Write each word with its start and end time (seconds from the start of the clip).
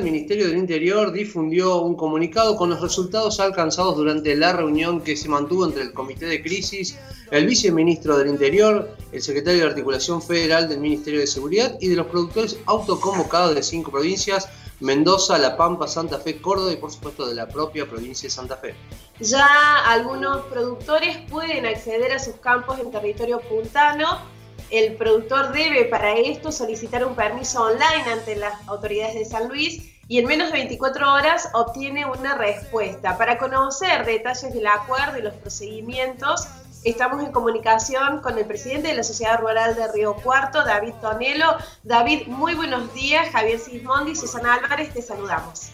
El 0.00 0.06
Ministerio 0.06 0.48
del 0.48 0.56
Interior 0.56 1.12
difundió 1.12 1.82
un 1.82 1.94
comunicado 1.94 2.56
con 2.56 2.70
los 2.70 2.80
resultados 2.80 3.38
alcanzados 3.38 3.96
durante 3.98 4.34
la 4.34 4.54
reunión 4.54 5.02
que 5.02 5.14
se 5.14 5.28
mantuvo 5.28 5.66
entre 5.66 5.82
el 5.82 5.92
Comité 5.92 6.24
de 6.24 6.42
Crisis, 6.42 6.98
el 7.30 7.46
Viceministro 7.46 8.16
del 8.16 8.28
Interior, 8.28 8.96
el 9.12 9.20
Secretario 9.20 9.60
de 9.60 9.68
Articulación 9.68 10.22
Federal 10.22 10.70
del 10.70 10.80
Ministerio 10.80 11.20
de 11.20 11.26
Seguridad 11.26 11.76
y 11.82 11.88
de 11.88 11.96
los 11.96 12.06
productores 12.06 12.58
autoconvocados 12.64 13.54
de 13.54 13.62
cinco 13.62 13.90
provincias, 13.90 14.48
Mendoza, 14.80 15.36
La 15.36 15.58
Pampa, 15.58 15.86
Santa 15.86 16.18
Fe, 16.18 16.40
Córdoba 16.40 16.72
y 16.72 16.76
por 16.76 16.90
supuesto 16.90 17.26
de 17.26 17.34
la 17.34 17.46
propia 17.46 17.84
provincia 17.84 18.26
de 18.26 18.30
Santa 18.30 18.56
Fe. 18.56 18.74
Ya 19.20 19.84
algunos 19.86 20.46
productores 20.46 21.18
pueden 21.28 21.66
acceder 21.66 22.10
a 22.12 22.18
sus 22.18 22.36
campos 22.36 22.78
en 22.78 22.90
territorio 22.90 23.38
puntano 23.40 24.39
el 24.70 24.96
productor 24.96 25.52
debe 25.52 25.84
para 25.84 26.14
esto 26.14 26.52
solicitar 26.52 27.04
un 27.04 27.14
permiso 27.14 27.62
online 27.64 28.12
ante 28.12 28.36
las 28.36 28.54
autoridades 28.68 29.14
de 29.14 29.24
San 29.24 29.48
Luis 29.48 29.90
y 30.08 30.18
en 30.18 30.26
menos 30.26 30.48
de 30.48 30.54
24 30.54 31.12
horas 31.12 31.48
obtiene 31.52 32.04
una 32.04 32.36
respuesta. 32.36 33.16
Para 33.16 33.38
conocer 33.38 34.04
detalles 34.04 34.52
del 34.52 34.66
acuerdo 34.66 35.18
y 35.18 35.22
los 35.22 35.34
procedimientos, 35.34 36.48
estamos 36.84 37.22
en 37.24 37.30
comunicación 37.30 38.20
con 38.20 38.36
el 38.38 38.44
presidente 38.44 38.88
de 38.88 38.94
la 38.94 39.04
Sociedad 39.04 39.38
Rural 39.38 39.76
de 39.76 39.90
Río 39.92 40.16
Cuarto, 40.16 40.64
David 40.64 40.94
Tonelo. 41.00 41.56
David, 41.84 42.26
muy 42.26 42.54
buenos 42.54 42.92
días. 42.94 43.28
Javier 43.30 43.58
Sismondi 43.58 44.16
Susana 44.16 44.54
Álvarez, 44.54 44.92
te 44.92 45.02
saludamos. 45.02 45.70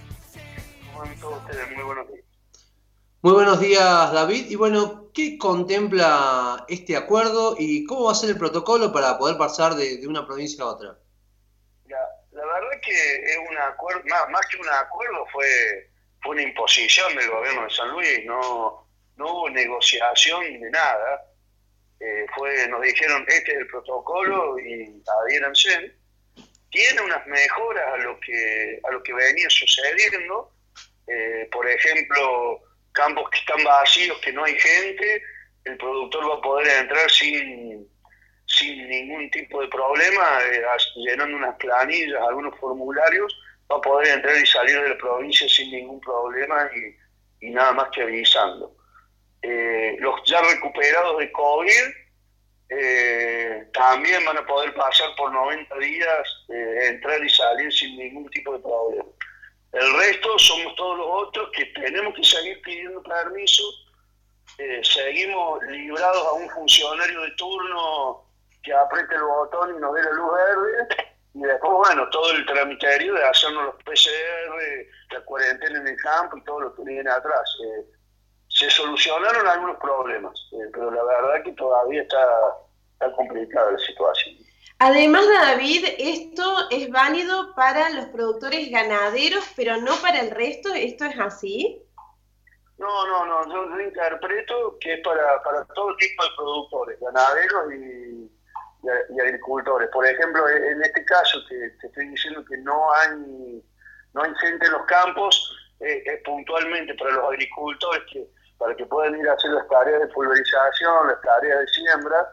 Muy 0.94 1.84
buenos 1.84 2.08
días. 2.08 2.25
Muy 3.26 3.34
buenos 3.34 3.58
días, 3.58 4.12
David. 4.12 4.46
Y 4.50 4.54
bueno, 4.54 5.10
¿qué 5.12 5.36
contempla 5.36 6.64
este 6.68 6.96
acuerdo 6.96 7.56
y 7.58 7.84
cómo 7.84 8.04
va 8.04 8.12
a 8.12 8.14
ser 8.14 8.30
el 8.30 8.38
protocolo 8.38 8.92
para 8.92 9.18
poder 9.18 9.36
pasar 9.36 9.74
de, 9.74 10.06
una 10.06 10.24
provincia 10.24 10.62
a 10.62 10.68
otra? 10.68 10.96
La, 11.88 11.98
verdad 12.30 12.72
es 12.74 12.80
que 12.82 13.32
es 13.32 13.38
un 13.50 13.58
acuerdo, 13.58 14.04
más, 14.30 14.46
que 14.46 14.58
un 14.58 14.68
acuerdo, 14.68 15.26
fue, 15.32 15.90
fue 16.22 16.36
una 16.36 16.42
imposición 16.42 17.16
del 17.16 17.28
gobierno 17.28 17.64
de 17.64 17.70
San 17.70 17.90
Luis, 17.90 18.24
no, 18.26 18.86
no 19.16 19.32
hubo 19.32 19.50
negociación 19.50 20.60
de 20.60 20.70
nada. 20.70 21.24
Eh, 21.98 22.26
fue, 22.36 22.68
nos 22.68 22.80
dijeron, 22.80 23.24
este 23.26 23.50
es 23.54 23.58
el 23.58 23.66
protocolo 23.66 24.56
y 24.60 25.02
adhiéranse. 25.24 25.96
Tiene 26.70 27.00
unas 27.00 27.26
mejoras 27.26 27.92
a 27.92 27.96
lo 27.96 28.20
que, 28.20 28.80
a 28.88 28.92
lo 28.92 29.02
que 29.02 29.12
venía 29.12 29.50
sucediendo. 29.50 30.52
Eh, 31.08 31.48
por 31.50 31.68
ejemplo, 31.68 32.62
campos 32.96 33.28
que 33.30 33.38
están 33.38 33.62
vacíos, 33.62 34.18
que 34.18 34.32
no 34.32 34.44
hay 34.44 34.58
gente, 34.58 35.22
el 35.64 35.76
productor 35.76 36.30
va 36.30 36.34
a 36.36 36.40
poder 36.40 36.66
entrar 36.80 37.10
sin, 37.10 37.86
sin 38.46 38.88
ningún 38.88 39.30
tipo 39.30 39.60
de 39.60 39.68
problema, 39.68 40.38
eh, 40.52 40.62
llenando 40.96 41.36
unas 41.36 41.56
planillas, 41.56 42.20
algunos 42.22 42.58
formularios, 42.58 43.36
va 43.70 43.76
a 43.76 43.80
poder 43.80 44.08
entrar 44.08 44.36
y 44.36 44.46
salir 44.46 44.80
de 44.80 44.88
la 44.90 44.98
provincia 44.98 45.48
sin 45.48 45.70
ningún 45.70 46.00
problema 46.00 46.68
y, 47.40 47.50
nada 47.50 47.72
más 47.72 47.88
que 47.90 48.02
avisando. 48.02 48.74
Eh, 49.42 49.96
los 50.00 50.20
ya 50.24 50.40
recuperados 50.40 51.18
de 51.18 51.30
COVID 51.30 51.82
eh, 52.70 53.68
también 53.72 54.24
van 54.24 54.38
a 54.38 54.46
poder 54.46 54.74
pasar 54.74 55.14
por 55.16 55.30
90 55.30 55.78
días, 55.78 56.46
entrar 56.88 57.22
y 57.22 57.28
salir 57.28 57.72
sin 57.72 57.96
ningún 57.96 58.28
tipo 58.30 58.52
de 58.52 58.58
problema. 58.60 59.04
El 59.72 59.98
resto 59.98 60.38
somos 60.38 60.74
todos 60.76 60.98
los 60.98 61.06
otros 61.08 61.50
que 61.52 61.66
tenemos 61.66 62.14
que 62.14 62.24
seguir 62.24 62.60
pidiendo 62.62 63.02
permiso, 63.02 63.62
eh, 64.58 64.80
seguimos 64.82 65.62
librados 65.64 66.26
a 66.26 66.32
un 66.32 66.48
funcionario 66.50 67.20
de 67.22 67.30
turno 67.32 68.24
que 68.62 68.72
apriete 68.72 69.14
el 69.14 69.22
botón 69.22 69.76
y 69.76 69.80
nos 69.80 69.94
dé 69.94 70.02
la 70.02 70.12
luz 70.12 70.32
verde, 70.32 71.06
y 71.34 71.40
después, 71.40 71.72
bueno, 71.72 72.08
todo 72.08 72.32
el 72.32 72.46
tramiterio 72.46 73.12
de 73.12 73.24
hacernos 73.24 73.64
los 73.66 73.74
PCR, 73.84 74.86
la 75.10 75.20
cuarentena 75.26 75.80
en 75.80 75.88
el 75.88 75.96
campo 75.98 76.38
y 76.38 76.44
todo 76.44 76.60
lo 76.60 76.74
que 76.74 76.82
viene 76.82 77.10
atrás. 77.10 77.56
Eh, 77.64 77.84
se 78.48 78.70
solucionaron 78.70 79.46
algunos 79.46 79.76
problemas, 79.78 80.32
eh, 80.52 80.70
pero 80.72 80.90
la 80.90 81.04
verdad 81.04 81.44
que 81.44 81.52
todavía 81.52 82.02
está 82.02 82.18
complicada 83.14 83.72
la 83.72 83.78
situación. 83.78 84.36
Además, 84.78 85.24
David, 85.26 85.86
esto 85.98 86.44
es 86.70 86.90
válido 86.90 87.54
para 87.54 87.88
los 87.90 88.06
productores 88.06 88.70
ganaderos, 88.70 89.44
pero 89.56 89.78
no 89.78 89.92
para 90.02 90.20
el 90.20 90.30
resto. 90.30 90.74
¿Esto 90.74 91.06
es 91.06 91.18
así? 91.18 91.82
No, 92.76 93.06
no, 93.06 93.24
no. 93.24 93.68
Yo, 93.68 93.80
interpreto 93.80 94.76
que 94.80 94.94
es 94.94 95.00
para, 95.02 95.42
para 95.42 95.64
todo 95.74 95.96
tipo 95.96 96.22
de 96.22 96.30
productores, 96.36 97.00
ganaderos 97.00 97.72
y, 97.72 98.30
agricultores. 99.18 99.88
Por 99.90 100.06
ejemplo, 100.06 100.46
en 100.46 100.82
este 100.82 101.04
caso, 101.06 101.38
que 101.48 101.70
te 101.80 101.86
estoy 101.86 102.08
diciendo 102.08 102.44
que 102.44 102.58
no 102.58 102.92
hay, 102.92 103.64
no 104.12 104.22
hay 104.22 104.34
gente 104.42 104.66
en 104.66 104.72
los 104.72 104.84
campos, 104.84 105.56
eh, 105.80 106.20
puntualmente 106.24 106.94
para 106.94 107.12
los 107.12 107.24
agricultores 107.24 108.02
que 108.12 108.26
para 108.58 108.74
que 108.74 108.86
puedan 108.86 109.18
ir 109.18 109.28
a 109.28 109.34
hacer 109.34 109.50
las 109.50 109.68
tareas 109.68 110.00
de 110.00 110.06
pulverización, 110.08 111.08
las 111.08 111.20
tareas 111.20 111.60
de 111.60 111.66
siembra. 111.68 112.32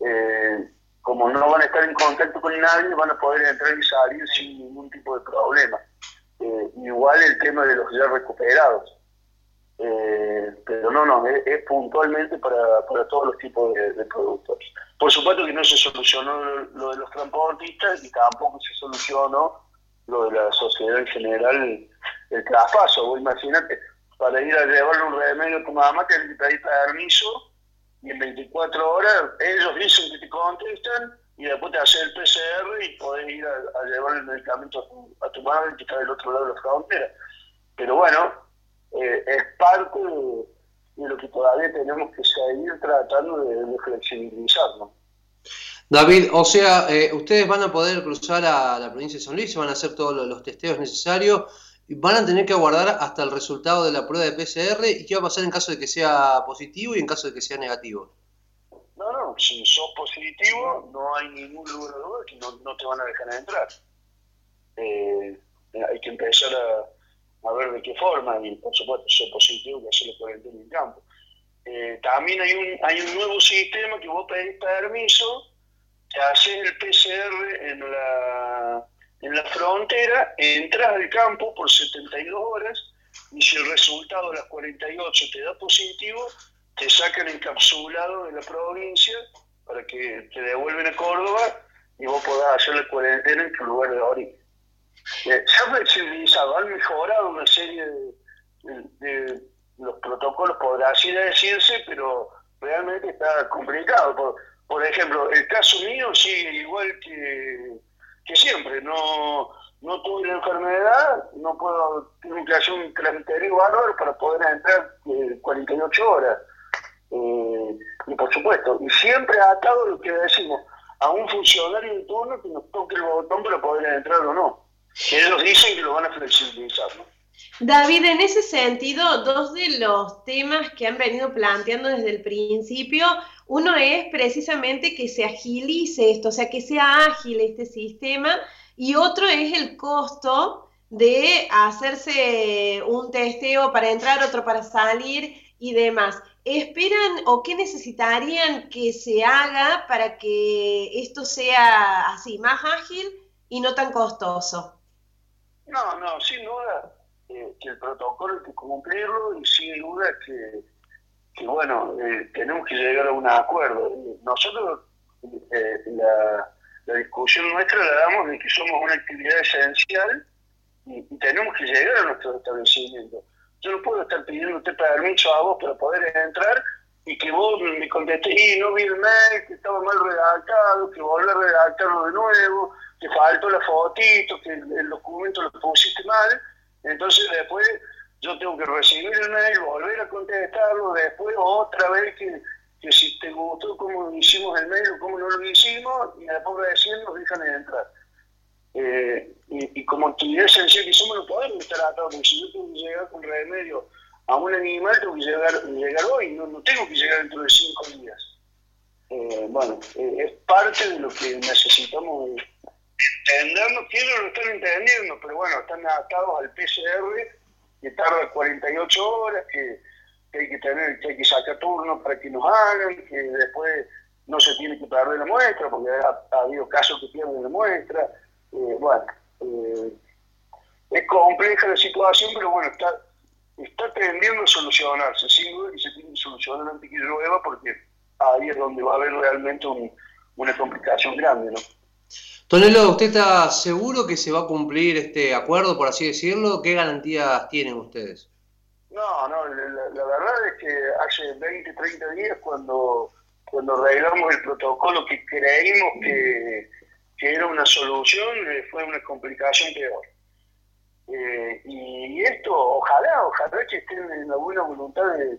Eh, 0.00 0.70
como 1.02 1.28
no 1.28 1.49
estar 1.70 1.88
en 1.88 1.94
contacto 1.94 2.40
con 2.40 2.60
nadie, 2.60 2.94
van 2.94 3.10
a 3.10 3.18
poder 3.18 3.46
entrar 3.46 3.78
y 3.78 3.82
salir 3.82 4.28
sin 4.28 4.58
ningún 4.58 4.90
tipo 4.90 5.18
de 5.18 5.24
problema. 5.24 5.78
Eh, 6.40 6.70
igual 6.84 7.22
el 7.22 7.38
tema 7.38 7.64
de 7.64 7.76
los 7.76 7.86
ya 7.92 8.08
recuperados. 8.08 8.96
Eh, 9.78 10.54
pero 10.66 10.90
no, 10.90 11.06
no, 11.06 11.26
es, 11.26 11.64
puntualmente 11.66 12.36
para, 12.38 12.84
para, 12.86 13.08
todos 13.08 13.28
los 13.28 13.38
tipos 13.38 13.72
de, 13.72 14.04
productos. 14.04 14.58
Por 14.98 15.10
supuesto 15.10 15.46
que 15.46 15.54
no 15.54 15.64
se 15.64 15.76
solucionó 15.76 16.38
lo, 16.74 16.90
de 16.90 16.98
los 16.98 17.10
transportistas 17.10 18.04
y 18.04 18.10
tampoco 18.10 18.58
se 18.60 18.74
solucionó 18.74 19.58
lo 20.06 20.28
de 20.28 20.32
la 20.32 20.52
sociedad 20.52 20.98
en 20.98 21.06
general, 21.06 21.88
el 22.30 22.44
traspaso. 22.44 23.16
Imagínate, 23.16 23.78
para 24.18 24.40
ir 24.42 24.54
a 24.54 24.66
llevarle 24.66 25.02
un 25.04 25.18
remedio 25.18 25.58
a 25.58 25.64
tu 25.64 25.72
mamá, 25.72 26.06
que 26.06 26.14
que 26.14 26.34
pedir 26.34 26.60
permiso 26.60 27.50
y 28.02 28.10
en 28.10 28.18
24 28.18 28.90
horas 28.92 29.22
ellos 29.40 29.74
dicen 29.76 30.12
que 30.12 30.18
te 30.18 30.28
contestan 30.28 31.18
y 31.40 31.44
después 31.44 31.72
te 31.72 31.78
hacen 31.78 32.02
el 32.02 32.12
PCR 32.12 32.84
y 32.84 32.96
podés 32.98 33.28
ir 33.30 33.44
a, 33.46 33.84
llevar 33.86 34.18
el 34.18 34.24
medicamento 34.24 35.16
a 35.20 35.32
tu, 35.32 35.42
madre 35.42 35.74
que 35.76 35.84
está 35.84 35.98
del 35.98 36.10
otro 36.10 36.32
lado 36.32 36.46
de 36.46 36.54
la 36.54 36.60
frontera. 36.60 37.14
Pero 37.76 37.96
bueno, 37.96 38.32
eh, 38.92 39.24
es 39.26 39.42
parte 39.58 39.98
de, 39.98 41.08
lo 41.08 41.16
que 41.16 41.28
todavía 41.28 41.72
tenemos 41.72 42.14
que 42.14 42.22
seguir 42.22 42.78
tratando 42.80 43.44
de, 43.44 43.54
de 43.54 43.78
flexibilizar. 43.84 44.70
David, 45.88 46.28
o 46.32 46.44
sea, 46.44 46.86
eh, 46.90 47.10
ustedes 47.14 47.48
van 47.48 47.62
a 47.62 47.72
poder 47.72 48.02
cruzar 48.02 48.44
a 48.44 48.78
la 48.78 48.90
provincia 48.90 49.18
de 49.18 49.24
San 49.24 49.34
Luis, 49.34 49.56
van 49.56 49.70
a 49.70 49.72
hacer 49.72 49.94
todos 49.94 50.14
los 50.26 50.42
testeos 50.42 50.78
necesarios 50.78 51.46
van 51.96 52.16
a 52.16 52.26
tener 52.26 52.46
que 52.46 52.52
aguardar 52.52 52.98
hasta 53.00 53.22
el 53.22 53.30
resultado 53.30 53.84
de 53.84 53.92
la 53.92 54.06
prueba 54.06 54.24
de 54.24 54.32
PCR 54.32 54.86
y 54.86 55.06
qué 55.06 55.16
va 55.16 55.20
a 55.20 55.24
pasar 55.24 55.44
en 55.44 55.50
caso 55.50 55.72
de 55.72 55.78
que 55.78 55.88
sea 55.88 56.44
positivo 56.46 56.94
y 56.94 57.00
en 57.00 57.06
caso 57.06 57.28
de 57.28 57.34
que 57.34 57.40
sea 57.40 57.56
negativo. 57.56 58.12
Si 59.40 59.64
sos 59.64 59.92
positivo 59.96 60.90
no 60.92 61.16
hay 61.16 61.28
ningún 61.30 61.68
lugar 61.70 61.94
de 61.94 62.00
duda 62.00 62.24
que 62.26 62.36
no, 62.36 62.76
te 62.76 62.86
van 62.86 63.00
a 63.00 63.04
dejar 63.04 63.34
entrar. 63.34 63.68
Eh, 64.76 65.38
hay 65.88 66.00
que 66.00 66.10
empezar 66.10 66.50
a, 66.54 67.52
ver 67.52 67.72
de 67.72 67.82
qué 67.82 67.94
forma 67.94 68.38
y 68.46 68.54
por 68.56 68.74
supuesto 68.76 69.06
sos 69.08 69.30
positivo 69.30 69.82
que 69.82 69.88
hacerlo 69.88 70.14
cuarentena 70.18 70.54
en 70.56 70.62
el 70.62 70.68
campo. 70.68 71.02
Eh, 71.64 71.98
también 72.02 72.40
hay 72.40 72.54
un, 72.54 72.78
hay 72.82 73.00
un 73.00 73.14
nuevo 73.14 73.40
sistema 73.40 73.98
que 73.98 74.08
vos 74.08 74.26
pedís 74.28 74.58
permiso, 74.58 75.46
te 76.12 76.20
haces 76.20 76.56
el 76.56 76.78
PCR 76.78 77.64
en 77.64 77.80
la 77.90 78.86
en 79.22 79.34
la 79.34 79.44
frontera, 79.44 80.34
entras 80.38 80.94
al 80.94 81.08
campo 81.10 81.54
por 81.54 81.70
72 81.70 82.40
horas 82.42 82.78
y 83.32 83.42
si 83.42 83.56
el 83.56 83.70
resultado 83.70 84.30
de 84.30 84.38
las 84.38 84.46
48 84.46 85.24
te 85.32 85.40
da 85.42 85.58
positivo, 85.58 86.26
te 86.76 86.88
sacan 86.88 87.28
encapsulado 87.28 88.24
de 88.24 88.32
la 88.32 88.40
provincia 88.40 89.16
para 89.66 89.84
que 89.86 90.28
te 90.32 90.40
devuelven 90.40 90.86
a 90.86 90.96
Córdoba 90.96 91.40
y 91.98 92.06
vos 92.06 92.24
podás 92.24 92.56
hacer 92.56 92.74
la 92.76 92.88
cuarentena 92.88 93.44
en 93.44 93.52
tu 93.52 93.64
lugar 93.64 93.90
de 93.90 94.00
origen. 94.00 94.36
Eh, 95.26 95.44
se 95.46 95.62
ha 95.62 95.74
flexibilizado, 95.74 96.56
han 96.58 96.72
mejorado 96.72 97.30
una 97.30 97.46
serie 97.46 97.84
de, 98.62 99.40
los 99.78 99.98
protocolos, 100.00 100.56
por 100.58 100.82
así 100.84 101.10
decirse, 101.10 101.82
pero 101.86 102.28
realmente 102.60 103.08
está 103.08 103.48
complicado. 103.48 104.14
Por, 104.14 104.34
por 104.66 104.84
ejemplo, 104.84 105.30
el 105.30 105.48
caso 105.48 105.78
mío 105.84 106.14
sigue 106.14 106.52
igual 106.52 107.00
que 107.00 107.80
que 108.30 108.36
siempre, 108.36 108.80
no, 108.82 109.50
no 109.80 110.02
tuve 110.02 110.28
la 110.28 110.34
enfermedad, 110.34 111.30
no 111.36 111.56
puedo, 111.58 112.12
tengo 112.22 112.44
que 112.44 112.54
hacer 112.54 112.74
un 112.74 112.92
criterio 112.92 113.56
valor 113.56 113.96
para 113.96 114.16
poder 114.18 114.40
entrar 114.52 114.94
48 115.42 116.02
eh, 116.02 116.06
horas. 116.06 116.38
Y 118.10 118.14
por 118.14 118.32
supuesto, 118.32 118.78
y 118.80 118.90
siempre 118.90 119.40
atado 119.40 119.86
lo 119.86 120.00
que 120.00 120.10
decimos, 120.10 120.60
a 120.98 121.10
un 121.10 121.28
funcionario 121.28 121.94
de 121.94 122.00
turno 122.02 122.42
que 122.42 122.48
nos 122.48 122.70
toque 122.72 122.96
el 122.96 123.02
botón 123.02 123.42
para 123.42 123.60
poder 123.60 123.94
entrar 123.94 124.20
o 124.26 124.34
no. 124.34 124.66
Ellos 125.12 125.42
dicen 125.42 125.76
que 125.76 125.82
lo 125.82 125.94
van 125.94 126.06
a 126.06 126.12
flexibilizar, 126.12 126.88
David, 127.60 128.04
en 128.04 128.20
ese 128.20 128.42
sentido, 128.42 129.24
dos 129.24 129.54
de 129.54 129.78
los 129.78 130.24
temas 130.24 130.70
que 130.70 130.86
han 130.86 130.98
venido 130.98 131.32
planteando 131.32 131.88
desde 131.88 132.10
el 132.10 132.22
principio, 132.22 133.06
uno 133.46 133.76
es 133.76 134.06
precisamente 134.10 134.94
que 134.94 135.08
se 135.08 135.24
agilice 135.24 136.10
esto, 136.10 136.28
o 136.28 136.32
sea, 136.32 136.48
que 136.48 136.60
sea 136.60 137.04
ágil 137.06 137.40
este 137.40 137.66
sistema, 137.66 138.38
y 138.76 138.94
otro 138.94 139.26
es 139.26 139.52
el 139.52 139.76
costo 139.76 140.70
de 140.88 141.48
hacerse 141.50 142.82
un 142.86 143.10
testeo 143.10 143.72
para 143.72 143.90
entrar, 143.90 144.22
otro 144.22 144.44
para 144.44 144.62
salir 144.62 145.34
y 145.58 145.74
demás. 145.74 146.16
¿Esperan 146.44 147.22
o 147.26 147.42
qué 147.42 147.54
necesitarían 147.54 148.68
que 148.70 148.92
se 148.92 149.24
haga 149.24 149.86
para 149.86 150.16
que 150.16 151.00
esto 151.00 151.24
sea 151.24 152.12
así, 152.12 152.38
más 152.38 152.64
ágil 152.64 153.06
y 153.48 153.60
no 153.60 153.74
tan 153.74 153.92
costoso? 153.92 154.80
No, 155.66 155.98
no, 156.00 156.20
sin 156.20 156.44
duda 156.44 156.94
que 157.60 157.68
el 157.68 157.78
protocolo 157.78 158.38
hay 158.38 158.44
que 158.44 158.54
cumplirlo 158.54 159.38
y 159.38 159.44
sin 159.44 159.80
duda 159.80 160.08
que, 160.24 160.60
que 161.34 161.46
bueno, 161.46 161.96
eh, 162.00 162.30
tenemos 162.34 162.66
que 162.66 162.74
llegar 162.74 163.08
a 163.08 163.12
un 163.12 163.28
acuerdo. 163.28 163.92
Nosotros 164.22 164.80
eh, 165.22 165.82
la, 165.86 166.52
la, 166.86 166.94
discusión 166.94 167.52
nuestra 167.52 167.78
la 167.78 167.94
damos 168.00 168.28
de 168.28 168.38
que 168.38 168.48
somos 168.48 168.82
una 168.82 168.94
actividad 168.94 169.38
esencial 169.40 170.26
y, 170.86 171.02
tenemos 171.18 171.56
que 171.56 171.64
llegar 171.64 171.96
a 171.98 172.04
nuestro 172.04 172.36
establecimiento. 172.36 173.22
Yo 173.62 173.72
no 173.72 173.82
puedo 173.82 174.02
estar 174.02 174.24
pidiéndote 174.24 174.72
permiso 174.72 175.34
a 175.34 175.42
vos 175.42 175.58
para 175.60 175.74
poder 175.74 176.16
entrar 176.16 176.62
y 177.06 177.16
que 177.18 177.30
vos 177.32 177.60
me 177.60 177.88
contestes, 177.88 178.32
y 178.38 178.60
no 178.60 178.72
vi 178.74 178.82
el 178.82 178.96
mail, 178.96 179.46
que 179.46 179.54
estaba 179.54 179.80
mal 179.80 179.98
redactado, 180.04 180.90
que 180.90 181.00
volver 181.00 181.30
a 181.30 181.40
redactarlo 181.40 182.06
de 182.06 182.12
nuevo, 182.12 182.74
que 183.00 183.08
faltó 183.08 183.48
la 183.50 183.60
fotito, 183.62 184.40
que 184.42 184.50
el, 184.52 184.88
documento 184.88 185.42
lo 185.42 185.50
pusiste 185.52 186.04
mal. 186.04 186.40
Entonces 186.84 187.26
después 187.32 187.66
yo 188.20 188.38
tengo 188.38 188.56
que 188.58 188.64
recibir 188.66 189.12
el 189.12 189.30
mail, 189.30 189.60
volver 189.60 190.00
a 190.00 190.08
contestarlo, 190.08 190.92
después 190.92 191.34
otra 191.38 191.90
vez 191.90 192.14
que, 192.16 192.42
que 192.80 192.92
si 192.92 193.18
te 193.18 193.32
gustó 193.32 193.76
cómo 193.76 194.14
hicimos 194.14 194.60
el 194.60 194.68
mail 194.68 194.90
o 194.90 194.98
cómo 195.00 195.18
no 195.18 195.28
lo 195.28 195.44
hicimos, 195.44 196.10
y 196.18 196.26
después 196.26 196.68
decir 196.68 196.92
nos 197.04 197.14
dejan 197.14 197.40
de 197.40 197.54
entrar. 197.54 197.86
Eh, 198.74 199.32
y, 199.48 199.84
como 199.84 200.08
actividad 200.08 200.44
esencial 200.44 200.84
que 200.84 200.92
somos, 200.92 201.16
no 201.16 201.26
podemos 201.26 201.58
estar 201.58 201.80
atados, 201.80 202.14
porque 202.14 202.28
si 202.28 202.40
yo 202.40 202.52
tengo 202.52 202.72
que 202.72 202.78
llegar 202.78 203.08
con 203.10 203.22
remedio 203.22 203.88
a 204.26 204.36
un 204.36 204.54
animal, 204.54 204.96
tengo 205.00 205.14
que 205.14 205.22
llegar, 205.22 205.64
llegar 205.64 206.04
hoy, 206.12 206.32
no, 206.32 206.46
no 206.46 206.62
tengo 206.62 206.86
que 206.86 206.94
llegar 206.94 207.18
dentro 207.18 207.42
de 207.42 207.48
cinco 207.48 207.84
días. 207.98 208.30
Eh, 209.10 209.46
bueno, 209.50 209.80
eh, 209.96 210.16
es 210.18 210.32
parte 210.46 210.88
de 210.88 211.00
lo 211.00 211.08
que 211.08 211.36
necesitamos 211.36 212.30
entendernos, 212.30 213.88
que 213.90 213.98
ellos 213.98 214.20
lo 214.20 214.26
están 214.28 214.54
entendiendo, 214.54 215.18
pero 215.20 215.36
bueno, 215.36 215.60
están 215.60 215.84
atados 215.84 216.40
al 216.40 216.50
PCR, 216.50 217.38
que 217.82 217.90
tarda 217.90 218.30
48 218.30 219.08
horas, 219.08 219.44
que, 219.52 219.80
hay 220.38 220.48
que 220.48 220.58
tener, 220.58 221.00
que 221.00 221.08
hay 221.08 221.16
que 221.16 221.24
sacar 221.24 221.58
turnos 221.58 222.00
para 222.02 222.20
que 222.20 222.30
nos 222.30 222.44
hagan, 222.44 223.04
que 223.08 223.16
después 223.16 223.86
no 224.28 224.38
se 224.38 224.54
tiene 224.58 224.78
que 224.78 224.86
perder 224.86 225.18
la 225.18 225.26
muestra, 225.26 225.68
porque 225.68 225.90
ha 225.90 226.38
habido 226.38 226.68
casos 226.68 227.00
que 227.00 227.08
pierden 227.08 227.42
la 227.42 227.48
muestra 227.48 228.08
eh, 228.52 228.76
bueno, 228.78 229.04
eh, 229.40 229.92
es 230.90 231.06
compleja 231.06 231.68
la 231.68 231.76
situación, 231.76 232.30
pero 232.34 232.50
bueno, 232.50 232.70
está, 232.70 233.02
está 233.58 233.92
tendiendo 233.94 234.42
a 234.42 234.46
solucionarse, 234.46 235.28
sin 235.28 235.52
duda 235.52 235.72
que 235.72 235.78
se 235.78 235.90
tiene 235.92 236.10
que 236.10 236.16
solucionar 236.16 236.68
antes 236.72 236.90
que 236.90 236.96
llueva, 236.96 237.42
porque 237.42 237.74
ahí 238.18 238.48
es 238.48 238.56
donde 238.56 238.82
va 238.82 238.92
a 238.92 238.96
haber 238.96 239.12
realmente 239.12 239.66
una 240.36 240.56
complicación 240.56 241.16
grande, 241.16 241.52
¿no? 241.52 241.58
Tonelo, 242.48 242.90
¿usted 242.90 243.06
está 243.06 243.48
seguro 243.48 244.08
que 244.08 244.16
se 244.16 244.32
va 244.32 244.40
a 244.40 244.46
cumplir 244.46 244.96
este 244.96 245.32
acuerdo, 245.32 245.78
por 245.78 245.86
así 245.86 246.08
decirlo? 246.08 246.60
¿Qué 246.62 246.74
garantías 246.74 247.48
tienen 247.48 247.74
ustedes? 247.74 248.28
No, 248.90 249.28
no, 249.28 249.46
la, 249.46 250.04
verdad 250.04 250.48
es 250.48 250.60
que 250.60 250.66
hace 251.06 251.38
20, 251.38 251.72
30 251.72 252.10
días 252.14 252.38
cuando, 252.40 253.12
cuando 253.44 253.76
arreglamos 253.76 254.34
el 254.34 254.42
protocolo 254.42 255.06
que 255.06 255.24
creímos 255.26 255.92
que 256.02 256.68
que 257.20 257.34
era 257.34 257.46
una 257.46 257.66
solución, 257.66 258.50
eh, 258.50 258.64
fue 258.70 258.82
una 258.82 259.00
complicación 259.02 259.74
peor. 259.74 260.02
Eh, 261.12 261.62
y 261.64 262.22
esto, 262.22 262.52
ojalá, 262.52 263.26
ojalá 263.26 263.66
que 263.68 263.76
estén 263.76 263.98
en 264.10 264.28
la 264.28 264.36
buena 264.36 264.62
voluntad 264.62 265.02
de, 265.14 265.38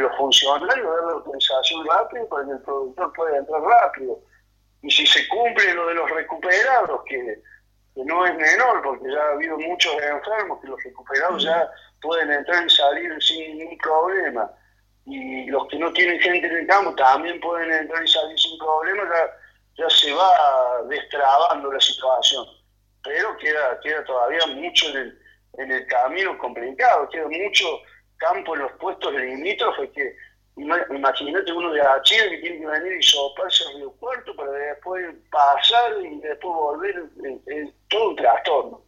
los 0.00 0.16
funcionarios, 0.16 0.86
dar 0.86 1.04
la 1.04 1.12
autorización 1.12 1.86
rápida 1.86 2.26
para 2.28 2.46
que 2.46 2.52
el 2.52 2.62
productor 2.62 3.12
pueda 3.12 3.36
entrar 3.36 3.60
rápido. 3.60 4.18
Y 4.82 4.90
si 4.90 5.06
se 5.06 5.28
cumple 5.28 5.74
lo 5.74 5.86
de 5.86 5.94
los 5.94 6.10
recuperados, 6.10 7.02
que, 7.06 7.40
no 7.94 8.26
es 8.26 8.34
menor, 8.34 8.82
porque 8.82 9.12
ya 9.12 9.20
ha 9.20 9.32
habido 9.32 9.58
muchos 9.58 9.92
enfermos, 9.92 10.60
que 10.62 10.68
los 10.68 10.82
recuperados 10.82 11.44
ya 11.44 11.70
pueden 12.00 12.32
entrar 12.32 12.64
y 12.66 12.70
salir 12.70 13.22
sin 13.22 13.58
ningún 13.58 13.76
problema. 13.78 14.50
Y 15.04 15.44
los 15.50 15.68
que 15.68 15.78
no 15.78 15.92
tienen 15.92 16.18
gente 16.20 16.46
en 16.46 16.56
el 16.56 16.66
campo 16.66 16.94
también 16.94 17.38
pueden 17.40 17.70
entrar 17.70 18.02
y 18.02 18.08
salir 18.08 18.38
sin 18.38 18.58
problema, 18.58 19.02
ya 19.04 19.30
ya 19.76 19.88
se 19.88 20.12
va 20.12 20.82
destrabando 20.88 21.72
la 21.72 21.80
situación, 21.80 22.46
pero 23.02 23.36
queda, 23.38 23.80
queda 23.80 24.04
todavía 24.04 24.46
mucho 24.46 24.88
en 24.90 24.96
el, 24.96 25.18
en 25.58 25.72
el 25.72 25.86
camino 25.86 26.36
complicado, 26.38 27.08
queda 27.08 27.28
mucho 27.28 27.66
campo 28.18 28.54
en 28.54 28.62
los 28.62 28.72
puestos 28.72 29.12
limítrofes 29.12 29.90
que 29.90 30.14
imagínate 30.56 31.52
uno 31.52 31.72
de 31.72 31.82
Chile 32.02 32.30
que 32.30 32.38
tiene 32.38 32.60
que 32.60 32.66
venir 32.66 32.92
y 32.92 33.02
soparse 33.02 33.64
al 33.68 33.76
Río 33.76 33.92
Cuarto 33.92 34.36
para 34.36 34.52
después 34.52 35.14
pasar 35.30 35.92
y 36.02 36.20
después 36.20 36.54
volver, 36.54 37.04
es 37.46 37.70
todo 37.88 38.10
un 38.10 38.16
trastorno. 38.16 38.82